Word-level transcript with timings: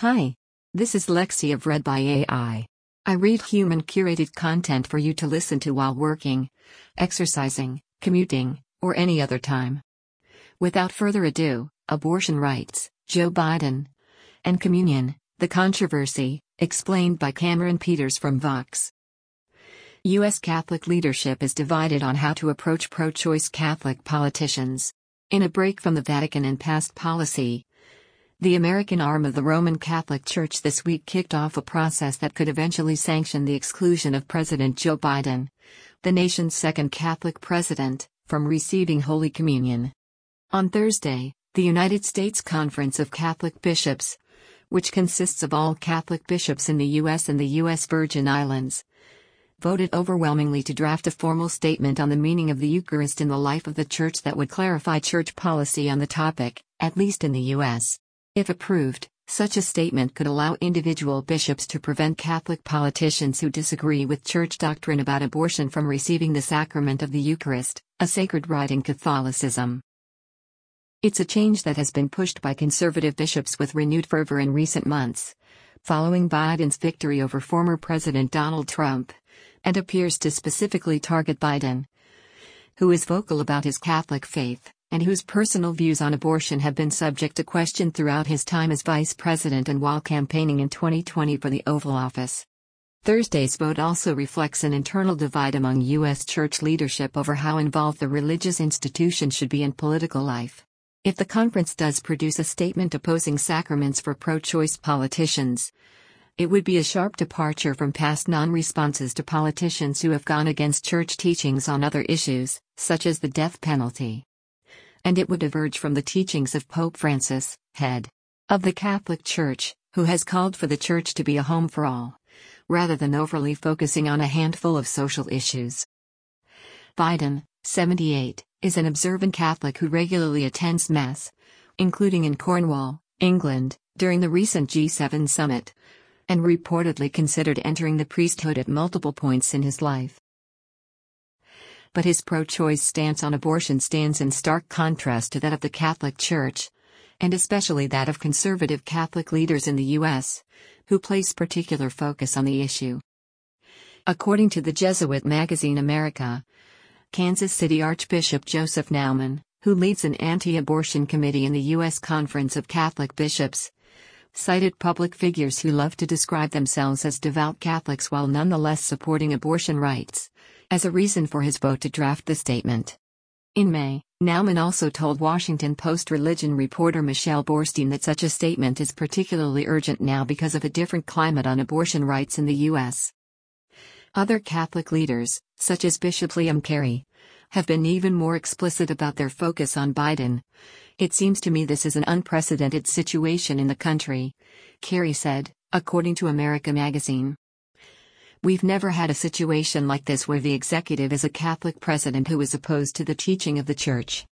Hi. 0.00 0.34
This 0.72 0.94
is 0.94 1.08
Lexi 1.08 1.52
of 1.52 1.66
Read 1.66 1.84
by 1.84 1.98
AI. 1.98 2.66
I 3.04 3.12
read 3.12 3.42
human 3.42 3.82
curated 3.82 4.34
content 4.34 4.86
for 4.86 4.96
you 4.96 5.12
to 5.12 5.26
listen 5.26 5.60
to 5.60 5.72
while 5.72 5.94
working, 5.94 6.48
exercising, 6.96 7.82
commuting, 8.00 8.62
or 8.80 8.96
any 8.96 9.20
other 9.20 9.38
time. 9.38 9.82
Without 10.58 10.90
further 10.90 11.26
ado, 11.26 11.68
abortion 11.86 12.40
rights, 12.40 12.88
Joe 13.08 13.30
Biden, 13.30 13.88
and 14.42 14.58
communion, 14.58 15.16
the 15.38 15.48
controversy, 15.48 16.40
explained 16.58 17.18
by 17.18 17.30
Cameron 17.30 17.76
Peters 17.76 18.16
from 18.16 18.40
Vox. 18.40 18.92
U.S. 20.04 20.38
Catholic 20.38 20.86
leadership 20.86 21.42
is 21.42 21.52
divided 21.52 22.02
on 22.02 22.16
how 22.16 22.32
to 22.32 22.48
approach 22.48 22.88
pro 22.88 23.10
choice 23.10 23.50
Catholic 23.50 24.02
politicians. 24.02 24.94
In 25.30 25.42
a 25.42 25.50
break 25.50 25.78
from 25.78 25.94
the 25.94 26.00
Vatican 26.00 26.46
and 26.46 26.58
past 26.58 26.94
policy, 26.94 27.66
the 28.42 28.54
American 28.54 29.02
arm 29.02 29.26
of 29.26 29.34
the 29.34 29.42
Roman 29.42 29.78
Catholic 29.78 30.24
Church 30.24 30.62
this 30.62 30.82
week 30.82 31.04
kicked 31.04 31.34
off 31.34 31.58
a 31.58 31.62
process 31.62 32.16
that 32.16 32.32
could 32.32 32.48
eventually 32.48 32.96
sanction 32.96 33.44
the 33.44 33.54
exclusion 33.54 34.14
of 34.14 34.26
President 34.28 34.78
Joe 34.78 34.96
Biden, 34.96 35.48
the 36.04 36.10
nation's 36.10 36.54
second 36.54 36.90
Catholic 36.90 37.42
president, 37.42 38.08
from 38.28 38.48
receiving 38.48 39.02
Holy 39.02 39.28
Communion. 39.28 39.92
On 40.52 40.70
Thursday, 40.70 41.34
the 41.52 41.62
United 41.62 42.02
States 42.06 42.40
Conference 42.40 42.98
of 42.98 43.10
Catholic 43.10 43.60
Bishops, 43.60 44.16
which 44.70 44.90
consists 44.90 45.42
of 45.42 45.52
all 45.52 45.74
Catholic 45.74 46.26
bishops 46.26 46.70
in 46.70 46.78
the 46.78 46.86
U.S. 46.86 47.28
and 47.28 47.38
the 47.38 47.46
U.S. 47.46 47.84
Virgin 47.84 48.26
Islands, 48.26 48.84
voted 49.60 49.92
overwhelmingly 49.92 50.62
to 50.62 50.72
draft 50.72 51.06
a 51.06 51.10
formal 51.10 51.50
statement 51.50 52.00
on 52.00 52.08
the 52.08 52.16
meaning 52.16 52.50
of 52.50 52.58
the 52.58 52.68
Eucharist 52.68 53.20
in 53.20 53.28
the 53.28 53.36
life 53.36 53.66
of 53.66 53.74
the 53.74 53.84
Church 53.84 54.22
that 54.22 54.38
would 54.38 54.48
clarify 54.48 54.98
Church 54.98 55.36
policy 55.36 55.90
on 55.90 55.98
the 55.98 56.06
topic, 56.06 56.62
at 56.80 56.96
least 56.96 57.22
in 57.22 57.32
the 57.32 57.40
U.S. 57.40 57.98
If 58.36 58.48
approved, 58.48 59.08
such 59.26 59.56
a 59.56 59.62
statement 59.62 60.14
could 60.14 60.28
allow 60.28 60.56
individual 60.60 61.20
bishops 61.20 61.66
to 61.66 61.80
prevent 61.80 62.16
Catholic 62.16 62.62
politicians 62.62 63.40
who 63.40 63.50
disagree 63.50 64.06
with 64.06 64.22
church 64.22 64.56
doctrine 64.56 65.00
about 65.00 65.22
abortion 65.22 65.68
from 65.68 65.88
receiving 65.88 66.32
the 66.32 66.40
sacrament 66.40 67.02
of 67.02 67.10
the 67.10 67.18
Eucharist, 67.18 67.82
a 67.98 68.06
sacred 68.06 68.48
rite 68.48 68.70
in 68.70 68.82
Catholicism. 68.82 69.80
It's 71.02 71.18
a 71.18 71.24
change 71.24 71.64
that 71.64 71.76
has 71.76 71.90
been 71.90 72.08
pushed 72.08 72.40
by 72.40 72.54
conservative 72.54 73.16
bishops 73.16 73.58
with 73.58 73.74
renewed 73.74 74.06
fervor 74.06 74.38
in 74.38 74.52
recent 74.52 74.86
months, 74.86 75.34
following 75.82 76.28
Biden's 76.28 76.76
victory 76.76 77.20
over 77.20 77.40
former 77.40 77.76
President 77.76 78.30
Donald 78.30 78.68
Trump, 78.68 79.12
and 79.64 79.76
appears 79.76 80.20
to 80.20 80.30
specifically 80.30 81.00
target 81.00 81.40
Biden, 81.40 81.86
who 82.78 82.92
is 82.92 83.04
vocal 83.04 83.40
about 83.40 83.64
his 83.64 83.76
Catholic 83.76 84.24
faith 84.24 84.72
and 84.92 85.02
whose 85.02 85.22
personal 85.22 85.72
views 85.72 86.00
on 86.00 86.14
abortion 86.14 86.58
have 86.58 86.74
been 86.74 86.90
subject 86.90 87.36
to 87.36 87.44
question 87.44 87.92
throughout 87.92 88.26
his 88.26 88.44
time 88.44 88.72
as 88.72 88.82
vice 88.82 89.14
president 89.14 89.68
and 89.68 89.80
while 89.80 90.00
campaigning 90.00 90.58
in 90.58 90.68
2020 90.68 91.36
for 91.36 91.48
the 91.48 91.62
Oval 91.66 91.92
Office. 91.92 92.44
Thursday's 93.04 93.56
vote 93.56 93.78
also 93.78 94.14
reflects 94.14 94.64
an 94.64 94.72
internal 94.72 95.14
divide 95.14 95.54
among 95.54 95.80
U.S. 95.80 96.24
church 96.24 96.60
leadership 96.60 97.16
over 97.16 97.36
how 97.36 97.58
involved 97.58 98.00
the 98.00 98.08
religious 98.08 98.60
institution 98.60 99.30
should 99.30 99.48
be 99.48 99.62
in 99.62 99.72
political 99.72 100.22
life. 100.22 100.66
If 101.04 101.16
the 101.16 101.24
conference 101.24 101.74
does 101.74 102.00
produce 102.00 102.38
a 102.38 102.44
statement 102.44 102.94
opposing 102.94 103.38
sacraments 103.38 104.00
for 104.00 104.14
pro 104.14 104.38
choice 104.38 104.76
politicians, 104.76 105.72
it 106.36 106.50
would 106.50 106.64
be 106.64 106.78
a 106.78 106.84
sharp 106.84 107.16
departure 107.16 107.74
from 107.74 107.92
past 107.92 108.28
non 108.28 108.50
responses 108.50 109.14
to 109.14 109.22
politicians 109.22 110.02
who 110.02 110.10
have 110.10 110.24
gone 110.24 110.48
against 110.48 110.84
church 110.84 111.16
teachings 111.16 111.68
on 111.68 111.84
other 111.84 112.02
issues, 112.02 112.60
such 112.76 113.06
as 113.06 113.20
the 113.20 113.28
death 113.28 113.60
penalty 113.60 114.26
and 115.04 115.18
it 115.18 115.28
would 115.28 115.40
diverge 115.40 115.78
from 115.78 115.94
the 115.94 116.02
teachings 116.02 116.54
of 116.54 116.68
Pope 116.68 116.96
Francis, 116.96 117.56
head 117.74 118.08
of 118.48 118.62
the 118.62 118.72
Catholic 118.72 119.22
Church, 119.24 119.74
who 119.94 120.04
has 120.04 120.24
called 120.24 120.56
for 120.56 120.66
the 120.66 120.76
Church 120.76 121.14
to 121.14 121.24
be 121.24 121.36
a 121.36 121.42
home 121.42 121.68
for 121.68 121.86
all, 121.86 122.18
rather 122.68 122.96
than 122.96 123.14
overly 123.14 123.54
focusing 123.54 124.08
on 124.08 124.20
a 124.20 124.26
handful 124.26 124.76
of 124.76 124.86
social 124.86 125.28
issues. 125.28 125.86
Biden, 126.96 127.44
78, 127.64 128.44
is 128.60 128.76
an 128.76 128.86
observant 128.86 129.32
Catholic 129.32 129.78
who 129.78 129.88
regularly 129.88 130.44
attends 130.44 130.90
Mass, 130.90 131.32
including 131.78 132.24
in 132.24 132.36
Cornwall, 132.36 133.00
England, 133.20 133.78
during 133.96 134.20
the 134.20 134.28
recent 134.28 134.70
G7 134.70 135.28
summit, 135.28 135.72
and 136.28 136.42
reportedly 136.42 137.12
considered 137.12 137.60
entering 137.64 137.96
the 137.96 138.04
priesthood 138.04 138.58
at 138.58 138.68
multiple 138.68 139.12
points 139.12 139.54
in 139.54 139.62
his 139.62 139.80
life 139.80 140.19
but 141.92 142.04
his 142.04 142.20
pro 142.20 142.44
choice 142.44 142.82
stance 142.82 143.24
on 143.24 143.34
abortion 143.34 143.80
stands 143.80 144.20
in 144.20 144.30
stark 144.30 144.68
contrast 144.68 145.32
to 145.32 145.40
that 145.40 145.52
of 145.52 145.60
the 145.60 145.68
Catholic 145.68 146.16
Church, 146.16 146.70
and 147.20 147.34
especially 147.34 147.88
that 147.88 148.08
of 148.08 148.20
conservative 148.20 148.84
Catholic 148.84 149.32
leaders 149.32 149.66
in 149.66 149.74
the 149.74 149.98
U.S., 149.98 150.44
who 150.86 151.00
place 151.00 151.32
particular 151.32 151.90
focus 151.90 152.36
on 152.36 152.44
the 152.44 152.62
issue. 152.62 153.00
According 154.06 154.50
to 154.50 154.60
the 154.60 154.72
Jesuit 154.72 155.24
magazine 155.24 155.78
America, 155.78 156.44
Kansas 157.12 157.52
City 157.52 157.82
Archbishop 157.82 158.44
Joseph 158.44 158.88
Naumann, 158.90 159.42
who 159.62 159.74
leads 159.74 160.04
an 160.04 160.14
anti 160.14 160.56
abortion 160.56 161.06
committee 161.06 161.44
in 161.44 161.52
the 161.52 161.74
U.S. 161.74 161.98
Conference 161.98 162.56
of 162.56 162.68
Catholic 162.68 163.16
Bishops, 163.16 163.72
cited 164.32 164.78
public 164.78 165.16
figures 165.16 165.58
who 165.58 165.72
love 165.72 165.96
to 165.96 166.06
describe 166.06 166.50
themselves 166.50 167.04
as 167.04 167.18
devout 167.18 167.58
Catholics 167.58 168.12
while 168.12 168.28
nonetheless 168.28 168.80
supporting 168.80 169.32
abortion 169.32 169.76
rights 169.76 170.30
as 170.70 170.84
a 170.84 170.90
reason 170.90 171.26
for 171.26 171.42
his 171.42 171.58
vote 171.58 171.80
to 171.80 171.90
draft 171.90 172.26
the 172.26 172.34
statement. 172.34 172.96
In 173.56 173.72
May, 173.72 174.02
Naumann 174.22 174.62
also 174.62 174.88
told 174.88 175.18
Washington 175.18 175.74
Post 175.74 176.12
religion 176.12 176.56
reporter 176.56 177.02
Michelle 177.02 177.42
Boorstein 177.42 177.90
that 177.90 178.04
such 178.04 178.22
a 178.22 178.30
statement 178.30 178.80
is 178.80 178.92
particularly 178.92 179.66
urgent 179.66 180.00
now 180.00 180.24
because 180.24 180.54
of 180.54 180.64
a 180.64 180.68
different 180.68 181.06
climate 181.06 181.46
on 181.46 181.58
abortion 181.58 182.04
rights 182.04 182.38
in 182.38 182.46
the 182.46 182.54
U.S. 182.70 183.12
Other 184.14 184.38
Catholic 184.38 184.92
leaders, 184.92 185.40
such 185.56 185.84
as 185.84 185.98
Bishop 185.98 186.32
Liam 186.32 186.62
Cary, 186.62 187.04
have 187.50 187.66
been 187.66 187.84
even 187.84 188.14
more 188.14 188.36
explicit 188.36 188.92
about 188.92 189.16
their 189.16 189.30
focus 189.30 189.76
on 189.76 189.92
Biden. 189.92 190.42
It 190.98 191.12
seems 191.12 191.40
to 191.40 191.50
me 191.50 191.64
this 191.64 191.84
is 191.84 191.96
an 191.96 192.04
unprecedented 192.06 192.86
situation 192.86 193.58
in 193.58 193.66
the 193.66 193.74
country, 193.74 194.34
Cary 194.80 195.12
said, 195.12 195.50
according 195.72 196.14
to 196.16 196.28
America 196.28 196.72
magazine. 196.72 197.36
We've 198.42 198.62
never 198.62 198.88
had 198.88 199.10
a 199.10 199.14
situation 199.14 199.86
like 199.86 200.06
this 200.06 200.26
where 200.26 200.40
the 200.40 200.54
executive 200.54 201.12
is 201.12 201.24
a 201.24 201.28
Catholic 201.28 201.78
president 201.78 202.28
who 202.28 202.40
is 202.40 202.54
opposed 202.54 202.96
to 202.96 203.04
the 203.04 203.14
teaching 203.14 203.58
of 203.58 203.66
the 203.66 203.74
Church. 203.74 204.24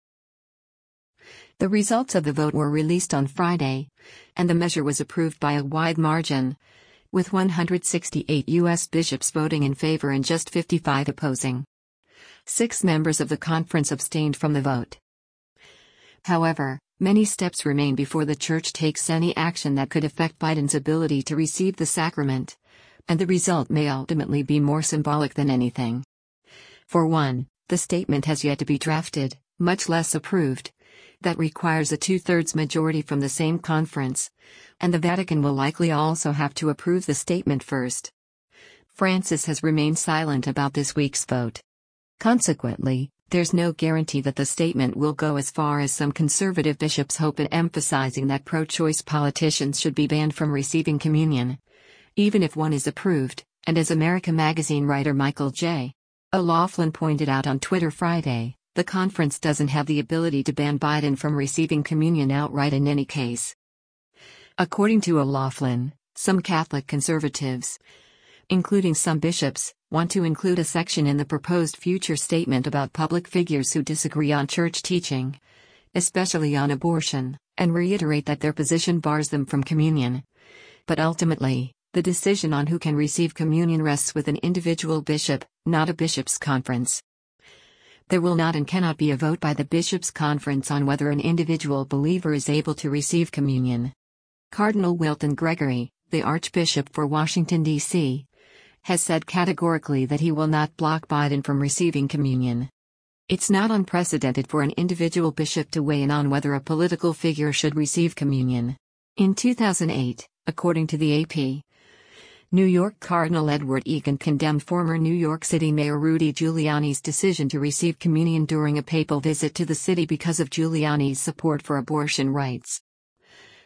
The 1.60 1.68
results 1.68 2.16
of 2.16 2.24
the 2.24 2.32
vote 2.32 2.54
were 2.54 2.70
released 2.70 3.14
on 3.14 3.28
Friday, 3.28 3.90
and 4.38 4.50
the 4.50 4.56
measure 4.56 4.82
was 4.82 5.02
approved 5.02 5.42
by 5.42 5.54
a 5.54 5.64
wide 5.64 5.98
margin, 5.98 6.56
with 7.12 7.34
168 7.34 8.48
U.S. 8.48 8.88
bishops 8.88 9.30
voting 9.30 9.64
in 9.64 9.74
favor 9.74 10.12
and 10.12 10.24
just 10.24 10.52
55 10.52 11.10
opposing. 11.10 11.66
Six 12.46 12.86
members 12.86 13.20
of 13.20 13.28
the 13.28 13.36
conference 13.36 13.92
abstained 13.92 14.38
from 14.38 14.54
the 14.54 14.62
vote. 14.62 15.00
However, 16.24 16.80
many 16.98 17.26
steps 17.26 17.66
remain 17.66 17.94
before 17.94 18.24
the 18.24 18.38
Church 18.38 18.72
takes 18.72 19.10
any 19.10 19.36
action 19.36 19.76
that 19.76 19.90
could 19.90 20.06
affect 20.06 20.40
Biden's 20.40 20.76
ability 20.76 21.24
to 21.24 21.36
receive 21.36 21.76
the 21.76 21.86
sacrament 21.86 22.56
and 23.08 23.20
the 23.20 23.26
result 23.26 23.70
may 23.70 23.88
ultimately 23.88 24.44
be 24.44 24.60
more 24.60 24.82
symbolic 24.82 25.34
than 25.34 25.50
anything. 25.50 26.04
For 26.86 27.06
one, 27.06 27.48
the 27.70 27.78
statement 27.78 28.26
has 28.26 28.44
yet 28.44 28.60
to 28.60 28.66
be 28.66 28.78
drafted, 28.78 29.38
much 29.60 29.90
less 29.90 30.14
approved. 30.16 30.72
That 31.22 31.38
requires 31.38 31.92
a 31.92 31.98
two 31.98 32.20
thirds 32.20 32.56
majority 32.56 33.02
from 33.02 33.20
the 33.20 33.30
same 33.30 33.60
conference, 33.60 34.30
and 34.80 34.94
the 34.94 35.00
Vatican 35.00 35.42
will 35.42 35.54
likely 35.54 35.92
also 35.92 36.32
have 36.32 36.54
to 36.56 36.70
approve 36.70 37.06
the 37.06 37.16
statement 37.16 37.64
first. 37.64 38.12
Francis 38.94 39.46
has 39.46 39.64
remained 39.64 39.98
silent 39.98 40.48
about 40.48 40.74
this 40.74 40.96
week's 40.96 41.26
vote. 41.26 41.62
Consequently, 42.20 43.12
there's 43.30 43.54
no 43.54 43.74
guarantee 43.74 44.22
that 44.22 44.38
the 44.38 44.46
statement 44.46 44.96
will 44.96 45.14
go 45.14 45.36
as 45.36 45.52
far 45.52 45.80
as 45.80 45.92
some 45.92 46.12
conservative 46.12 46.78
bishops 46.78 47.18
hope 47.18 47.40
in 47.40 47.48
emphasizing 47.48 48.28
that 48.28 48.46
pro 48.46 48.64
choice 48.64 49.02
politicians 49.02 49.80
should 49.80 49.96
be 49.96 50.08
banned 50.08 50.34
from 50.34 50.52
receiving 50.52 51.00
communion 51.00 51.58
even 52.20 52.42
if 52.42 52.56
one 52.56 52.74
is 52.74 52.88
approved, 52.88 53.44
and 53.68 53.78
as 53.78 53.92
America 53.92 54.32
Magazine 54.32 54.88
writer 54.88 55.14
Michael 55.14 55.52
J. 55.52 55.94
O'Loughlin 56.34 56.92
pointed 56.92 57.30
out 57.30 57.46
on 57.46 57.60
Twitter 57.60 57.92
Friday, 57.92 58.56
the 58.74 58.84
conference 58.84 59.38
doesn't 59.38 59.68
have 59.68 59.86
the 59.86 60.00
ability 60.00 60.44
to 60.44 60.52
ban 60.52 60.80
Biden 60.80 61.16
from 61.16 61.36
receiving 61.36 61.84
communion 61.84 62.32
outright 62.32 62.74
in 62.74 62.88
any 62.88 63.06
case. 63.06 63.56
According 64.58 65.02
to 65.02 65.20
O'Loughlin, 65.20 65.94
some 66.16 66.42
Catholic 66.42 66.88
conservatives, 66.88 67.78
including 68.50 68.96
some 68.96 69.20
bishops, 69.20 69.76
want 69.92 70.10
to 70.10 70.24
include 70.24 70.58
a 70.58 70.64
section 70.64 71.06
in 71.06 71.18
the 71.18 71.26
proposed 71.26 71.78
future 71.78 72.16
statement 72.16 72.66
about 72.66 72.94
public 72.94 73.28
figures 73.28 73.74
who 73.74 73.84
disagree 73.84 74.32
on 74.32 74.48
church 74.48 74.82
teaching, 74.82 75.40
especially 75.94 76.56
on 76.56 76.72
abortion, 76.72 77.38
and 77.60 77.76
reiterate 77.76 78.26
that 78.26 78.40
their 78.40 78.54
position 78.54 79.00
bars 79.00 79.30
them 79.30 79.46
from 79.46 79.64
communion. 79.64 80.24
But 80.88 81.00
ultimately, 81.00 81.74
the 81.94 82.02
decision 82.02 82.54
on 82.54 82.68
who 82.68 82.80
can 82.80 82.96
receive 82.96 83.34
communion 83.34 83.82
rests 83.82 84.14
with 84.14 84.28
an 84.28 84.38
individual 84.38 85.02
bishop, 85.02 85.46
not 85.66 85.90
a 85.90 85.94
bishop's 85.94 86.38
conference. 86.38 87.02
There 88.10 88.22
will 88.22 88.36
not 88.36 88.56
and 88.56 88.68
cannot 88.68 88.98
be 88.98 89.12
a 89.12 89.18
vote 89.18 89.40
by 89.40 89.54
the 89.54 89.66
bishop's 89.66 90.12
conference 90.12 90.72
on 90.72 90.86
whether 90.86 91.10
an 91.10 91.20
individual 91.20 91.86
believer 91.86 92.34
is 92.34 92.50
able 92.50 92.74
to 92.76 92.90
receive 92.90 93.32
communion. 93.32 93.94
Cardinal 94.52 94.96
Wilton 94.96 95.36
Gregory, 95.36 95.92
the 96.10 96.24
Archbishop 96.24 96.90
for 96.94 97.06
Washington, 97.06 97.64
D.C., 97.64 98.26
has 98.84 99.02
said 99.02 99.26
categorically 99.26 100.06
that 100.06 100.22
he 100.22 100.32
will 100.32 100.48
not 100.48 100.78
block 100.78 101.08
Biden 101.10 101.44
from 101.44 101.60
receiving 101.60 102.08
communion. 102.08 102.70
It's 103.28 103.50
not 103.50 103.72
unprecedented 103.72 104.48
for 104.48 104.62
an 104.62 104.72
individual 104.78 105.32
bishop 105.34 105.70
to 105.72 105.84
weigh 105.84 106.04
in 106.04 106.12
on 106.12 106.30
whether 106.30 106.54
a 106.54 106.62
political 106.62 107.12
figure 107.14 107.52
should 107.52 107.76
receive 107.76 108.16
communion. 108.16 108.78
In 109.18 109.36
2008, 109.36 110.26
according 110.48 110.88
to 110.88 110.98
the 110.98 111.22
AP, 111.22 111.64
New 112.50 112.64
York 112.64 112.98
Cardinal 113.02 113.50
Edward 113.50 113.84
Egan 113.86 114.18
condemned 114.18 114.64
former 114.64 114.98
New 114.98 115.14
York 115.14 115.44
City 115.44 115.70
Mayor 115.70 116.00
Rudy 116.00 116.32
Giuliani's 116.32 117.02
decision 117.02 117.50
to 117.50 117.60
receive 117.60 118.00
communion 118.00 118.46
during 118.46 118.78
a 118.78 118.84
papal 118.84 119.20
visit 119.20 119.54
to 119.56 119.66
the 119.66 119.76
city 119.76 120.06
because 120.06 120.40
of 120.40 120.50
Giuliani's 120.50 121.20
support 121.20 121.62
for 121.62 121.76
abortion 121.76 122.32
rights. 122.32 122.82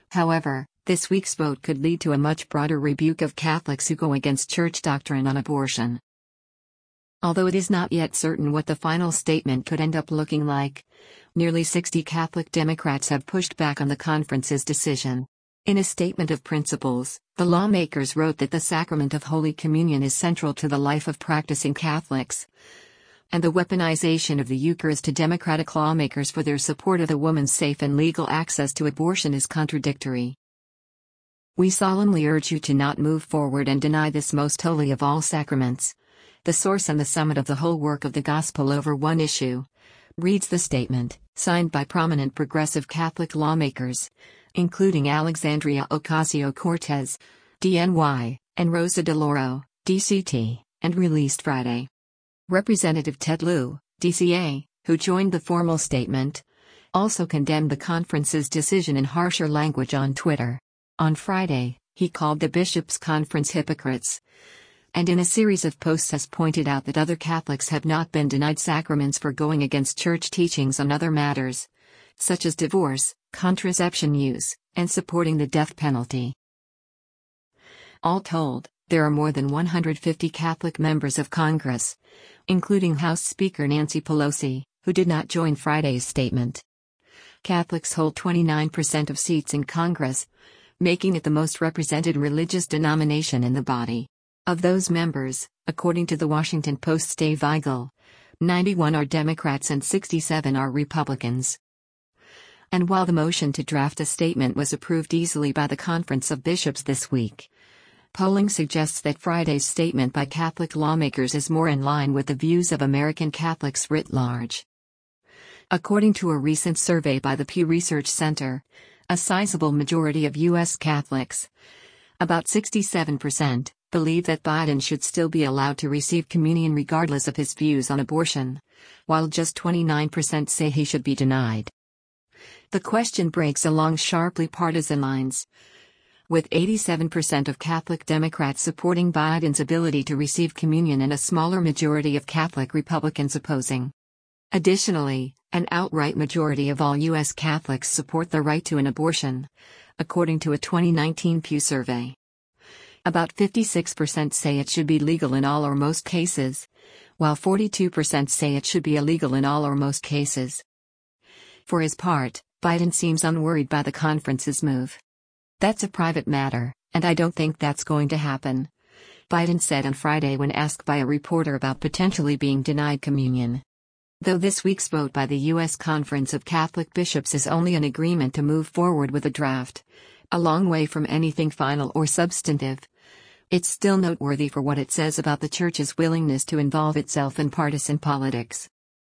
However, 0.10 0.66
this 0.88 1.12
week's 1.12 1.36
vote 1.36 1.62
could 1.62 1.78
lead 1.78 2.02
to 2.02 2.14
a 2.14 2.18
much 2.18 2.50
broader 2.50 2.80
rebuke 2.80 3.22
of 3.22 3.36
Catholics 3.36 3.88
who 3.88 3.94
go 3.94 4.14
against 4.14 4.50
church 4.50 4.82
doctrine 4.82 5.28
on 5.28 5.38
abortion. 5.38 6.00
Although 7.22 7.46
it 7.46 7.54
is 7.54 7.70
not 7.70 7.94
yet 7.94 8.16
certain 8.16 8.52
what 8.52 8.66
the 8.66 8.76
final 8.76 9.12
statement 9.12 9.68
could 9.68 9.80
end 9.80 9.96
up 9.96 10.10
looking 10.10 10.48
like, 10.48 10.84
nearly 11.36 11.64
60 11.64 12.02
Catholic 12.02 12.52
Democrats 12.52 13.10
have 13.10 13.28
pushed 13.28 13.58
back 13.58 13.80
on 13.80 13.90
the 13.90 13.96
conference's 13.96 14.66
decision. 14.66 15.28
In 15.68 15.78
a 15.78 15.84
statement 15.84 16.32
of 16.32 16.44
principles, 16.44 17.20
the 17.38 17.46
lawmakers 17.46 18.16
wrote 18.16 18.40
that 18.40 18.50
the 18.50 18.60
sacrament 18.60 19.14
of 19.14 19.26
Holy 19.26 19.54
Communion 19.54 20.02
is 20.02 20.12
central 20.12 20.56
to 20.56 20.68
the 20.68 20.80
life 20.80 21.08
of 21.08 21.20
practicing 21.20 21.76
Catholics. 21.76 22.48
And 23.32 23.44
the 23.44 23.52
weaponization 23.52 24.42
of 24.42 24.48
the 24.48 24.58
Eucharist 24.58 25.06
to 25.06 25.12
Democratic 25.12 25.76
lawmakers 25.76 26.32
for 26.32 26.42
their 26.42 26.58
support 26.58 27.00
of 27.00 27.10
the 27.10 27.18
woman's 27.18 27.52
safe 27.52 27.84
and 27.84 27.96
legal 27.96 28.28
access 28.28 28.74
to 28.74 28.88
abortion 28.88 29.36
is 29.36 29.46
contradictory. 29.46 30.36
We 31.58 31.70
solemnly 31.70 32.26
urge 32.26 32.52
you 32.52 32.58
to 32.62 32.74
not 32.74 32.98
move 32.98 33.22
forward 33.22 33.68
and 33.70 33.80
deny 33.80 34.10
this 34.10 34.34
most 34.34 34.64
holy 34.64 34.90
of 34.90 35.04
all 35.04 35.22
sacraments, 35.22 35.94
the 36.44 36.54
source 36.54 36.90
and 36.90 37.00
the 37.00 37.06
summit 37.06 37.38
of 37.38 37.46
the 37.46 37.58
whole 37.58 37.78
work 37.78 38.04
of 38.04 38.14
the 38.14 38.24
gospel 38.24 38.72
over 38.72 38.96
one 38.96 39.20
issue. 39.20 39.66
Reads 40.18 40.48
the 40.48 40.58
statement, 40.58 41.20
signed 41.36 41.72
by 41.72 41.84
prominent 41.84 42.34
progressive 42.34 42.88
Catholic 42.88 43.36
lawmakers, 43.36 44.10
including 44.56 45.10
Alexandria 45.10 45.88
Ocasio 45.90 46.54
Cortez, 46.54 47.18
DNY, 47.62 48.38
and 48.58 48.74
Rosa 48.74 49.04
DeLauro, 49.04 49.64
DCT, 49.86 50.62
and 50.82 50.96
released 50.96 51.42
Friday. 51.42 51.88
Representative 52.50 53.18
Ted 53.20 53.44
Lieu, 53.44 53.80
DCA, 54.02 54.66
who 54.86 54.98
joined 54.98 55.32
the 55.32 55.40
formal 55.40 55.78
statement, 55.78 56.44
also 56.94 57.26
condemned 57.26 57.70
the 57.70 57.78
conference's 57.78 58.50
decision 58.50 58.98
in 58.98 59.06
harsher 59.06 59.48
language 59.48 59.94
on 59.94 60.14
Twitter. 60.14 60.60
On 61.00 61.16
Friday, 61.16 61.78
he 61.96 62.10
called 62.10 62.40
the 62.40 62.50
bishops' 62.50 62.98
conference 62.98 63.52
hypocrites. 63.52 64.22
And 64.94 65.08
in 65.08 65.20
a 65.20 65.26
series 65.26 65.64
of 65.64 65.80
posts 65.80 66.12
has 66.12 66.26
pointed 66.26 66.68
out 66.68 66.86
that 66.86 66.98
other 66.98 67.16
Catholics 67.16 67.70
have 67.70 67.86
not 67.86 68.12
been 68.12 68.28
denied 68.28 68.60
sacraments 68.60 69.18
for 69.18 69.32
going 69.32 69.64
against 69.64 69.98
church 69.98 70.30
teachings 70.30 70.80
on 70.80 70.92
other 70.92 71.12
matters, 71.12 71.70
such 72.18 72.46
as 72.46 72.56
divorce, 72.56 73.16
contraception 73.32 74.16
use, 74.16 74.56
and 74.76 74.90
supporting 74.90 75.38
the 75.38 75.48
death 75.48 75.76
penalty. 75.76 76.34
All 78.04 78.20
told, 78.20 78.70
there 78.90 79.06
are 79.06 79.12
more 79.12 79.32
than 79.32 79.48
150 79.48 80.30
Catholic 80.30 80.80
members 80.80 81.18
of 81.18 81.30
Congress, 81.30 81.96
including 82.48 82.96
House 82.96 83.22
Speaker 83.22 83.68
Nancy 83.68 84.02
Pelosi, 84.02 84.64
who 84.84 84.94
did 84.94 85.08
not 85.08 85.28
join 85.28 85.56
Friday's 85.56 86.06
statement. 86.06 86.62
Catholics 87.44 87.94
hold 87.94 88.16
29% 88.16 89.10
of 89.10 89.18
seats 89.18 89.54
in 89.54 89.64
Congress, 89.64 90.28
making 90.80 91.16
it 91.16 91.24
the 91.24 91.30
most 91.30 91.62
represented 91.62 92.18
religious 92.18 92.68
denomination 92.68 93.44
in 93.44 93.54
the 93.54 93.62
body. 93.62 94.08
Of 94.48 94.62
those 94.62 94.90
members, 94.90 95.48
according 95.68 96.08
to 96.08 96.18
the 96.18 96.28
Washington 96.28 96.78
Post's 96.78 97.16
Dave 97.16 97.40
Weigel, 97.42 97.90
91 98.40 98.96
are 98.96 99.06
Democrats 99.06 99.70
and 99.70 99.84
67 99.84 100.56
are 100.56 100.72
Republicans. 100.72 101.60
And 102.74 102.88
while 102.88 103.06
the 103.06 103.12
motion 103.12 103.52
to 103.54 103.64
draft 103.64 104.00
a 104.00 104.06
statement 104.06 104.56
was 104.56 104.72
approved 104.72 105.14
easily 105.14 105.52
by 105.52 105.68
the 105.68 105.76
Conference 105.76 106.32
of 106.32 106.42
Bishops 106.42 106.84
this 106.84 107.12
week, 107.12 107.50
polling 108.14 108.48
suggests 108.48 109.02
that 109.02 109.20
Friday's 109.20 109.66
statement 109.66 110.14
by 110.14 110.24
Catholic 110.24 110.74
lawmakers 110.74 111.36
is 111.36 111.50
more 111.50 111.68
in 111.68 111.84
line 111.84 112.14
with 112.14 112.28
the 112.28 112.34
views 112.34 112.72
of 112.72 112.82
American 112.82 113.30
Catholics 113.30 113.92
writ 113.92 114.14
large. 114.14 114.66
According 115.70 116.14
to 116.14 116.30
a 116.30 116.38
recent 116.38 116.78
survey 116.78 117.20
by 117.20 117.36
the 117.36 117.44
Pew 117.44 117.66
Research 117.66 118.08
Center, 118.08 118.64
a 119.10 119.18
sizable 119.18 119.74
majority 119.74 120.26
of 120.26 120.38
U.S. 120.38 120.78
Catholics, 120.78 121.50
about 122.22 122.46
67%, 122.46 123.74
believe 123.92 124.28
that 124.28 124.44
Biden 124.44 124.82
should 124.82 125.04
still 125.04 125.28
be 125.28 125.44
allowed 125.44 125.78
to 125.80 125.90
receive 125.90 126.30
communion 126.30 126.74
regardless 126.74 127.28
of 127.28 127.36
his 127.36 127.54
views 127.54 127.92
on 127.92 128.00
abortion, 128.00 128.62
while 129.08 129.28
just 129.28 129.58
29% 129.58 130.48
say 130.48 130.70
he 130.70 130.86
should 130.86 131.04
be 131.04 131.16
denied. 131.16 131.70
The 132.72 132.80
question 132.80 133.30
breaks 133.30 133.66
along 133.66 133.98
sharply 133.98 134.48
partisan 134.48 135.02
lines. 135.02 135.48
With 136.30 136.50
87% 136.52 137.48
of 137.48 137.60
Catholic 137.60 138.06
Democrats 138.06 138.62
supporting 138.62 139.12
Biden's 139.12 139.60
ability 139.60 140.04
to 140.06 140.16
receive 140.16 140.54
communion 140.54 141.02
and 141.02 141.12
a 141.12 141.18
smaller 141.18 141.60
majority 141.60 142.16
of 142.16 142.26
Catholic 142.26 142.74
Republicans 142.74 143.36
opposing. 143.36 143.92
Additionally, 144.54 145.36
an 145.52 145.66
outright 145.72 146.16
majority 146.16 146.70
of 146.70 146.82
all 146.82 146.96
U.S. 146.96 147.34
Catholics 147.34 147.90
support 147.90 148.32
the 148.32 148.42
right 148.42 148.64
to 148.66 148.78
an 148.78 148.88
abortion, 148.88 149.48
according 150.00 150.40
to 150.40 150.54
a 150.54 150.58
2019 150.58 151.42
Pew 151.42 151.60
survey. 151.60 152.14
About 153.06 153.36
56% 153.36 154.34
say 154.34 154.60
it 154.60 154.70
should 154.70 154.88
be 154.88 155.00
legal 155.00 155.34
in 155.34 155.44
all 155.44 155.66
or 155.66 155.76
most 155.76 156.06
cases, 156.06 156.68
while 157.18 157.36
42% 157.36 158.30
say 158.30 158.56
it 158.56 158.66
should 158.66 158.84
be 158.84 158.96
illegal 158.96 159.34
in 159.34 159.44
all 159.44 159.66
or 159.66 159.76
most 159.76 160.04
cases. 160.04 160.64
For 161.72 161.80
his 161.80 161.96
part, 161.96 162.44
Biden 162.62 162.94
seems 162.94 163.24
unworried 163.24 163.70
by 163.70 163.82
the 163.82 163.94
conference's 163.94 164.62
move. 164.62 165.00
That's 165.62 165.84
a 165.84 165.88
private 165.88 166.28
matter, 166.28 166.74
and 166.94 167.06
I 167.06 167.14
don't 167.14 167.34
think 167.34 167.60
that's 167.60 167.86
going 167.86 168.10
to 168.10 168.18
happen. 168.18 168.68
Biden 169.30 169.62
said 169.62 169.86
on 169.86 169.94
Friday 169.94 170.36
when 170.36 170.52
asked 170.52 170.84
by 170.84 170.98
a 170.98 171.06
reporter 171.06 171.56
about 171.56 171.80
potentially 171.80 172.36
being 172.36 172.62
denied 172.62 173.02
communion. 173.02 173.64
Though 174.20 174.38
this 174.38 174.66
week's 174.66 174.90
vote 174.90 175.14
by 175.14 175.26
the 175.28 175.38
U.S. 175.54 175.78
Conference 175.78 176.34
of 176.34 176.44
Catholic 176.44 176.94
Bishops 176.94 177.34
is 177.34 177.48
only 177.48 177.76
an 177.76 177.86
agreement 177.86 178.34
to 178.34 178.42
move 178.42 178.68
forward 178.68 179.12
with 179.12 179.26
a 179.26 179.30
draft, 179.30 179.86
a 180.30 180.40
long 180.40 180.68
way 180.68 180.86
from 180.86 181.06
anything 181.08 181.52
final 181.52 181.94
or 181.96 182.06
substantive, 182.06 182.80
it's 183.50 183.70
still 183.70 183.96
noteworthy 183.96 184.50
for 184.50 184.62
what 184.62 184.78
it 184.78 184.92
says 184.92 185.18
about 185.18 185.40
the 185.40 185.48
Church's 185.48 185.98
willingness 185.98 186.44
to 186.44 186.58
involve 186.58 186.98
itself 186.98 187.40
in 187.40 187.50
partisan 187.50 187.98
politics. 187.98 188.68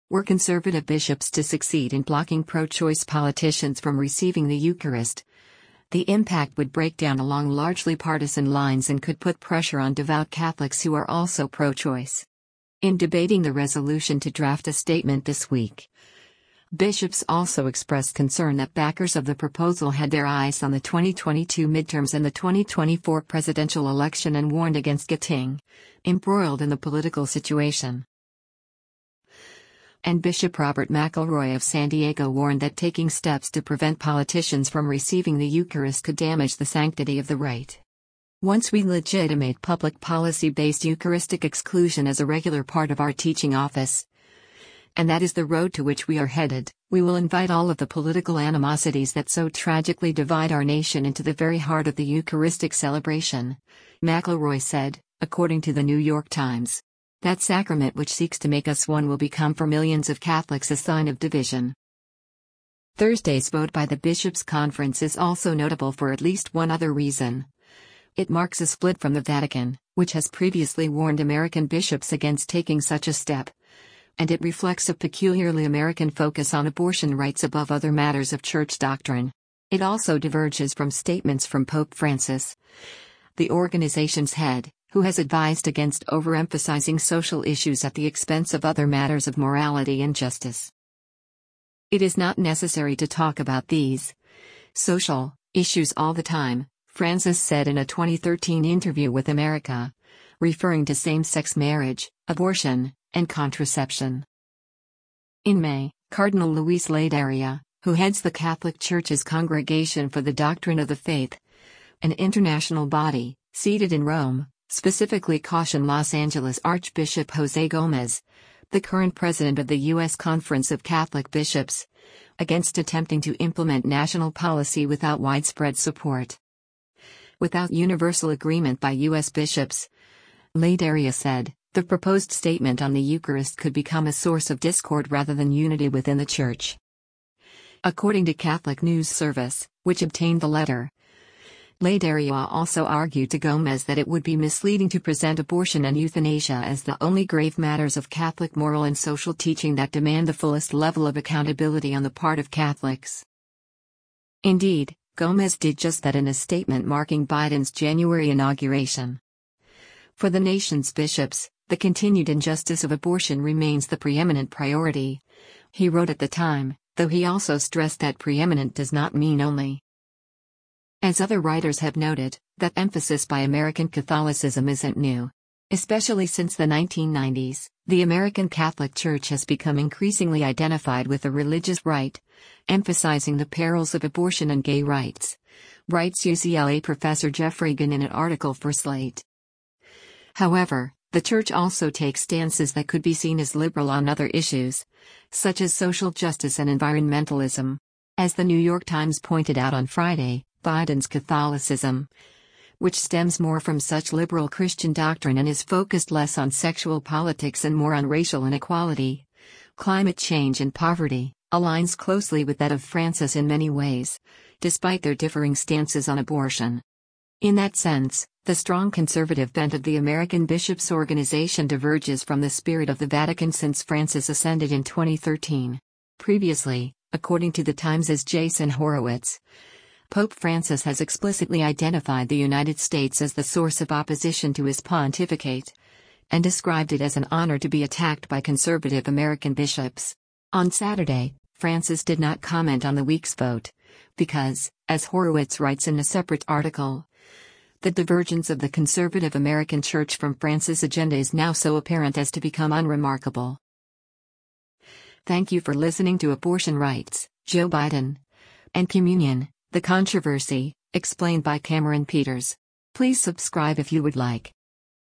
Were 0.08 0.22
conservative 0.22 0.86
bishops 0.86 1.32
to 1.32 1.42
succeed 1.42 1.92
in 1.92 2.04
blocking 2.04 2.44
pro 2.44 2.68
choice 2.68 3.04
politicians 3.04 3.80
from 3.80 3.98
receiving 3.98 4.48
the 4.48 4.56
Eucharist, 4.56 5.24
the 5.90 6.08
impact 6.08 6.60
would 6.60 6.72
break 6.72 6.96
down 6.96 7.18
along 7.18 7.50
largely 7.50 7.96
partisan 7.96 8.54
lines 8.54 8.92
and 8.92 9.02
could 9.02 9.20
put 9.20 9.40
pressure 9.40 9.80
on 9.80 9.96
devout 9.96 10.30
Catholics 10.30 10.84
who 10.84 10.94
are 10.94 11.10
also 11.10 11.48
pro 11.48 11.74
choice. 11.74 12.24
In 12.84 12.98
debating 12.98 13.42
the 13.42 13.52
resolution 13.52 14.20
to 14.20 14.30
draft 14.30 14.68
a 14.68 14.74
statement 14.74 15.26
this 15.26 15.50
week, 15.50 15.90
bishops 16.76 17.24
also 17.28 17.66
expressed 17.66 18.14
concern 18.14 18.58
that 18.58 18.76
backers 18.76 19.16
of 19.16 19.26
the 19.26 19.34
proposal 19.34 19.90
had 19.90 20.12
their 20.12 20.28
eyes 20.28 20.62
on 20.62 20.70
the 20.70 20.80
2022 20.80 21.68
midterms 21.68 22.14
and 22.14 22.24
the 22.24 22.30
2024 22.30 23.24
presidential 23.24 23.90
election 23.90 24.36
and 24.36 24.52
warned 24.52 24.78
against 24.78 25.08
getting 25.08 25.60
embroiled 26.06 26.62
in 26.62 26.70
the 26.70 26.78
political 26.78 27.26
situation. 27.26 28.06
And 30.08 30.22
Bishop 30.22 30.60
Robert 30.60 30.92
McElroy 30.92 31.56
of 31.56 31.64
San 31.64 31.90
Diego 31.90 32.30
warned 32.30 32.62
that 32.62 32.78
taking 32.78 33.10
steps 33.10 33.50
to 33.50 33.64
prevent 33.64 33.98
politicians 33.98 34.70
from 34.70 34.88
receiving 34.88 35.40
the 35.40 35.48
Eucharist 35.48 36.04
could 36.04 36.16
damage 36.16 36.58
the 36.58 36.66
sanctity 36.66 37.18
of 37.18 37.26
the 37.26 37.36
rite. 37.36 37.82
Once 38.40 38.72
we 38.72 38.84
legitimate 38.84 39.64
public 39.64 40.00
policy 40.00 40.52
based 40.52 40.86
Eucharistic 40.86 41.44
exclusion 41.44 42.06
as 42.06 42.20
a 42.20 42.26
regular 42.26 42.64
part 42.64 42.92
of 42.92 43.00
our 43.00 43.12
teaching 43.12 43.56
office, 43.56 44.06
and 44.96 45.10
that 45.10 45.24
is 45.24 45.34
the 45.34 45.44
road 45.44 45.74
to 45.74 45.84
which 45.84 46.08
we 46.08 46.20
are 46.20 46.28
headed, 46.28 46.72
we 46.92 47.02
will 47.02 47.16
invite 47.16 47.50
all 47.50 47.72
of 47.72 47.78
the 47.78 47.88
political 47.88 48.38
animosities 48.38 49.12
that 49.14 49.28
so 49.28 49.50
tragically 49.50 50.14
divide 50.14 50.52
our 50.52 50.64
nation 50.64 51.04
into 51.04 51.24
the 51.24 51.34
very 51.34 51.58
heart 51.58 51.88
of 51.88 51.96
the 51.96 52.06
Eucharistic 52.06 52.76
celebration. 52.76 53.58
McElroy 54.04 54.62
said, 54.62 55.00
according 55.20 55.62
to 55.62 55.74
the 55.74 55.82
New 55.82 55.98
York 55.98 56.30
Times. 56.30 56.84
That 57.26 57.42
sacrament 57.42 57.96
which 57.96 58.14
seeks 58.14 58.38
to 58.38 58.48
make 58.48 58.68
us 58.68 58.88
one 58.88 59.08
will 59.08 59.18
become 59.18 59.56
for 59.56 59.66
millions 59.66 60.12
of 60.12 60.20
Catholics 60.20 60.70
a 60.70 60.76
sign 60.76 61.08
of 61.08 61.18
division. 61.18 61.74
Thursday's 62.98 63.50
vote 63.50 63.74
by 63.74 63.88
the 63.88 63.98
Bishops' 63.98 64.44
Conference 64.44 65.02
is 65.02 65.18
also 65.18 65.56
notable 65.56 65.92
for 65.92 66.14
at 66.14 66.22
least 66.22 66.54
one 66.54 66.70
other 66.70 66.94
reason. 66.94 67.48
It 68.16 68.30
marks 68.30 68.62
a 68.62 68.68
split 68.68 69.00
from 69.00 69.16
the 69.16 69.22
Vatican, 69.22 69.80
which 69.96 70.12
has 70.12 70.28
previously 70.28 70.88
warned 70.88 71.20
American 71.20 71.66
bishops 71.66 72.14
against 72.14 72.48
taking 72.48 72.80
such 72.80 73.08
a 73.08 73.14
step. 73.14 73.50
And 74.20 74.30
it 74.30 74.44
reflects 74.44 74.88
a 74.88 74.94
peculiarly 74.94 75.66
American 75.66 76.12
focus 76.12 76.54
on 76.54 76.68
abortion 76.68 77.18
rights 77.18 77.44
above 77.44 77.72
other 77.72 77.92
matters 77.92 78.34
of 78.34 78.44
church 78.44 78.78
doctrine. 78.78 79.32
It 79.72 79.82
also 79.82 80.20
diverges 80.20 80.76
from 80.76 80.92
statements 80.92 81.48
from 81.48 81.66
Pope 81.66 81.96
Francis, 81.96 82.56
the 83.38 83.50
organization's 83.50 84.34
head, 84.34 84.72
who 84.96 85.02
has 85.02 85.20
advised 85.20 85.68
against 85.68 86.06
overemphasizing 86.08 87.02
social 87.02 87.44
issues 87.46 87.84
at 87.84 87.96
the 87.96 88.06
expense 88.06 88.54
of 88.54 88.64
other 88.64 88.88
matters 88.88 89.28
of 89.28 89.38
morality 89.38 90.02
and 90.02 90.16
justice. 90.16 90.72
It 91.92 92.02
is 92.02 92.18
not 92.18 92.38
necessary 92.38 92.96
to 92.96 93.06
talk 93.06 93.42
about 93.42 93.68
these 93.68 94.14
social 94.74 95.36
issues 95.54 95.92
all 95.98 96.14
the 96.14 96.24
time, 96.24 96.68
Francis 96.88 97.38
said 97.42 97.68
in 97.68 97.78
a 97.78 97.84
2013 97.84 98.64
interview 98.64 99.12
with 99.12 99.28
America, 99.28 99.92
referring 100.40 100.86
to 100.86 100.96
same 100.96 101.26
sex 101.26 101.58
marriage, 101.58 102.10
abortion, 102.30 102.94
and 103.14 103.28
contraception. 103.28 104.24
In 105.44 105.60
May, 105.60 105.92
Cardinal 106.10 106.54
Luis 106.54 106.88
Ladaria, 106.88 107.60
who 107.84 107.96
heads 107.96 108.22
the 108.22 108.32
Catholic 108.32 108.80
Church's 108.80 109.26
Congregation 109.26 110.08
for 110.08 110.22
the 110.22 110.32
Doctrine 110.32 110.80
of 110.80 110.88
the 110.88 110.96
Faith, 110.96 111.38
an 112.02 112.14
international 112.14 112.86
body, 112.86 113.36
seated 113.54 113.92
in 113.92 114.06
Rome, 114.06 114.48
specifically 114.68 115.40
cautioned 115.40 115.88
Los 115.88 116.14
Angeles 116.14 116.60
Archbishop 116.66 117.32
Jose 117.32 117.68
Gomez, 117.68 118.22
the 118.72 118.82
current 118.82 119.16
president 119.16 119.60
of 119.60 119.68
the 119.68 119.78
U.S. 119.94 120.16
Conference 120.16 120.72
of 120.72 120.84
Catholic 120.84 121.30
Bishops, 121.32 121.88
against 122.40 122.78
attempting 122.78 123.22
to 123.22 123.36
implement 123.36 123.86
national 123.86 124.32
policy 124.32 124.86
without 124.86 125.20
widespread 125.20 125.78
support. 125.78 126.40
Without 127.40 127.72
universal 127.72 128.30
agreement 128.30 128.80
by 128.80 128.92
U.S. 128.92 129.30
bishops, 129.30 129.90
Ladaria 130.56 131.14
said, 131.14 131.54
the 131.74 131.84
proposed 131.84 132.32
statement 132.32 132.82
on 132.82 132.94
the 132.94 133.02
Eucharist 133.02 133.58
could 133.58 133.74
become 133.74 134.08
a 134.08 134.14
source 134.14 134.50
of 134.50 134.62
discord 134.62 135.12
rather 135.12 135.34
than 135.34 135.52
unity 135.52 135.90
within 135.90 136.18
the 136.18 136.26
Church. 136.26 136.78
According 137.84 138.26
to 138.26 138.34
Catholic 138.34 138.82
News 138.82 139.10
Service, 139.10 139.68
which 139.84 140.02
obtained 140.02 140.42
the 140.42 140.48
letter, 140.48 140.90
Ladaria 141.82 142.48
also 142.50 142.86
argued 142.86 143.32
to 143.32 143.40
Gomez 143.40 143.84
that 143.84 143.98
it 143.98 144.08
would 144.08 144.24
be 144.24 144.38
misleading 144.38 144.88
to 144.90 145.00
present 145.00 145.40
abortion 145.40 145.84
and 145.84 145.98
euthanasia 145.98 146.54
as 146.54 146.84
the 146.84 146.98
only 147.02 147.26
grave 147.26 147.58
matters 147.58 147.98
of 147.98 148.10
Catholic 148.10 148.56
moral 148.56 148.86
and 148.86 148.98
social 148.98 149.34
teaching 149.34 149.76
that 149.76 149.92
demand 149.92 150.28
the 150.28 150.34
fullest 150.34 150.74
level 150.74 151.06
of 151.06 151.18
accountability 151.18 151.94
on 151.94 152.04
the 152.04 152.10
part 152.10 152.40
of 152.40 152.50
Catholics. 152.50 153.26
Indeed, 154.44 154.96
Gomez 155.18 155.58
did 155.58 155.78
just 155.78 156.04
that 156.04 156.16
in 156.16 156.28
a 156.28 156.34
statement 156.34 156.86
marking 156.86 157.28
Biden's 157.28 157.72
January 157.72 158.30
inauguration. 158.30 159.20
For 160.14 160.30
the 160.30 160.40
nation's 160.40 160.94
bishops, 160.94 161.50
the 161.68 161.78
continued 161.78 162.30
injustice 162.30 162.84
of 162.84 162.92
abortion 162.92 163.42
remains 163.42 163.88
the 163.88 163.98
preeminent 163.98 164.50
priority. 164.50 165.20
He 165.72 165.90
wrote 165.90 166.10
at 166.10 166.20
the 166.20 166.28
time, 166.30 166.78
though 166.96 167.10
he 167.10 167.26
also 167.26 167.58
stressed 167.58 168.00
that 168.00 168.20
preeminent 168.20 168.76
does 168.76 168.94
not 168.94 169.14
mean 169.14 169.42
only. 169.42 169.82
As 171.06 171.22
other 171.22 171.40
writers 171.40 171.82
have 171.82 171.96
noted, 171.96 172.40
that 172.58 172.74
emphasis 172.76 173.28
by 173.28 173.42
American 173.42 173.90
Catholicism 173.90 174.68
isn't 174.68 174.98
new. 174.98 175.30
Especially 175.70 176.26
since 176.26 176.56
the 176.56 176.64
1990s, 176.64 177.70
the 177.86 178.02
American 178.02 178.50
Catholic 178.50 178.96
Church 178.96 179.30
has 179.30 179.46
become 179.46 179.78
increasingly 179.78 180.44
identified 180.44 181.06
with 181.06 181.22
the 181.22 181.30
religious 181.30 181.86
right, 181.86 182.20
emphasizing 182.68 183.38
the 183.38 183.46
perils 183.46 183.94
of 183.94 184.04
abortion 184.04 184.50
and 184.50 184.64
gay 184.64 184.82
rights. 184.82 185.38
Writes 185.88 186.26
UCLA 186.26 186.82
professor 186.82 187.30
Jeff 187.30 187.62
Regan 187.62 187.94
in 187.94 188.02
an 188.02 188.12
article 188.12 188.56
for 188.56 188.74
Slate. 188.74 189.24
However, 190.34 190.96
the 191.12 191.22
Church 191.22 191.52
also 191.52 191.92
takes 191.92 192.22
stances 192.22 192.74
that 192.74 192.88
could 192.88 193.04
be 193.04 193.14
seen 193.14 193.40
as 193.40 193.56
liberal 193.56 193.92
on 193.92 194.10
other 194.10 194.26
issues, 194.34 194.84
such 195.30 195.62
as 195.62 195.72
social 195.72 196.10
justice 196.10 196.58
and 196.58 196.68
environmentalism. 196.68 197.78
As 198.18 198.34
the 198.34 198.44
New 198.44 198.58
York 198.58 198.86
Times 198.86 199.20
pointed 199.20 199.60
out 199.60 199.76
on 199.76 199.86
Friday, 199.86 200.46
Biden's 200.66 201.06
Catholicism, 201.06 202.10
which 202.80 203.00
stems 203.00 203.40
more 203.40 203.60
from 203.60 203.80
such 203.80 204.12
liberal 204.12 204.50
Christian 204.50 204.94
doctrine 204.94 205.38
and 205.38 205.48
is 205.48 205.62
focused 205.62 206.10
less 206.10 206.40
on 206.40 206.50
sexual 206.50 207.00
politics 207.00 207.66
and 207.66 207.76
more 207.76 207.94
on 207.94 208.08
racial 208.08 208.48
inequality, 208.48 209.28
climate 209.76 210.18
change 210.18 210.62
and 210.62 210.74
poverty, 210.74 211.34
aligns 211.54 211.96
closely 211.96 212.44
with 212.44 212.58
that 212.58 212.72
of 212.72 212.82
Francis 212.82 213.36
in 213.36 213.46
many 213.46 213.70
ways, 213.70 214.20
despite 214.60 215.04
their 215.04 215.14
differing 215.14 215.54
stances 215.54 216.10
on 216.10 216.18
abortion. 216.18 216.82
In 217.42 217.54
that 217.58 217.76
sense, 217.76 218.26
the 218.46 218.56
strong 218.56 218.90
conservative 218.90 219.54
bent 219.54 219.76
of 219.76 219.84
the 219.84 219.98
American 219.98 220.48
Bishops' 220.48 220.92
Organization 220.92 221.68
diverges 221.68 222.24
from 222.24 222.42
the 222.42 222.50
spirit 222.50 222.90
of 222.90 222.98
the 222.98 223.06
Vatican 223.06 223.52
since 223.52 223.84
Francis 223.84 224.30
ascended 224.30 224.72
in 224.72 224.84
2013. 224.84 225.80
Previously, 226.18 226.96
according 227.14 227.52
to 227.52 227.64
the 227.64 227.72
Times' 227.72 228.10
as 228.10 228.24
Jason 228.24 228.72
Horowitz, 228.72 229.40
Pope 230.10 230.34
Francis 230.34 230.84
has 230.84 231.02
explicitly 231.02 231.64
identified 231.64 232.30
the 232.30 232.36
United 232.36 232.80
States 232.80 233.22
as 233.22 233.34
the 233.34 233.44
source 233.44 233.82
of 233.82 233.92
opposition 233.92 234.54
to 234.54 234.66
his 234.66 234.82
pontificate 234.82 235.74
and 236.32 236.44
described 236.44 236.94
it 236.94 237.02
as 237.02 237.18
an 237.18 237.28
honor 237.32 237.58
to 237.60 237.70
be 237.70 237.84
attacked 237.84 238.28
by 238.28 238.42
conservative 238.42 239.08
American 239.08 239.54
bishops. 239.54 240.16
On 240.54 240.72
Saturday, 240.72 241.34
Francis 241.54 242.04
did 242.04 242.20
not 242.20 242.42
comment 242.42 242.86
on 242.86 242.96
the 242.96 243.04
week's 243.04 243.36
vote 243.36 243.72
because, 244.18 244.72
as 244.88 245.06
Horowitz 245.06 245.60
writes 245.60 245.88
in 245.88 246.00
a 246.00 246.04
separate 246.04 246.46
article, 246.48 247.08
the 247.82 247.92
divergence 247.92 248.50
of 248.50 248.60
the 248.60 248.70
conservative 248.70 249.36
American 249.36 249.82
Church 249.82 250.18
from 250.18 250.36
Francis' 250.36 250.84
agenda 250.84 251.16
is 251.16 251.34
now 251.34 251.52
so 251.52 251.76
apparent 251.76 252.18
as 252.18 252.32
to 252.32 252.40
become 252.40 252.72
unremarkable. 252.72 253.60
Thank 255.26 255.52
you 255.52 255.62
for 255.62 255.74
listening 255.74 256.18
to 256.20 256.32
Abortion 256.32 256.78
Rights, 256.78 257.30
Joe 257.46 257.68
Biden, 257.68 258.18
and 258.74 258.90
Communion. 258.90 259.50
The 259.76 259.82
Controversy, 259.82 260.72
explained 260.94 261.44
by 261.44 261.58
Cameron 261.58 262.06
Peters. 262.06 262.56
Please 262.94 263.20
subscribe 263.20 263.78
if 263.78 263.92
you 263.92 264.02
would 264.04 264.16
like. 264.16 264.54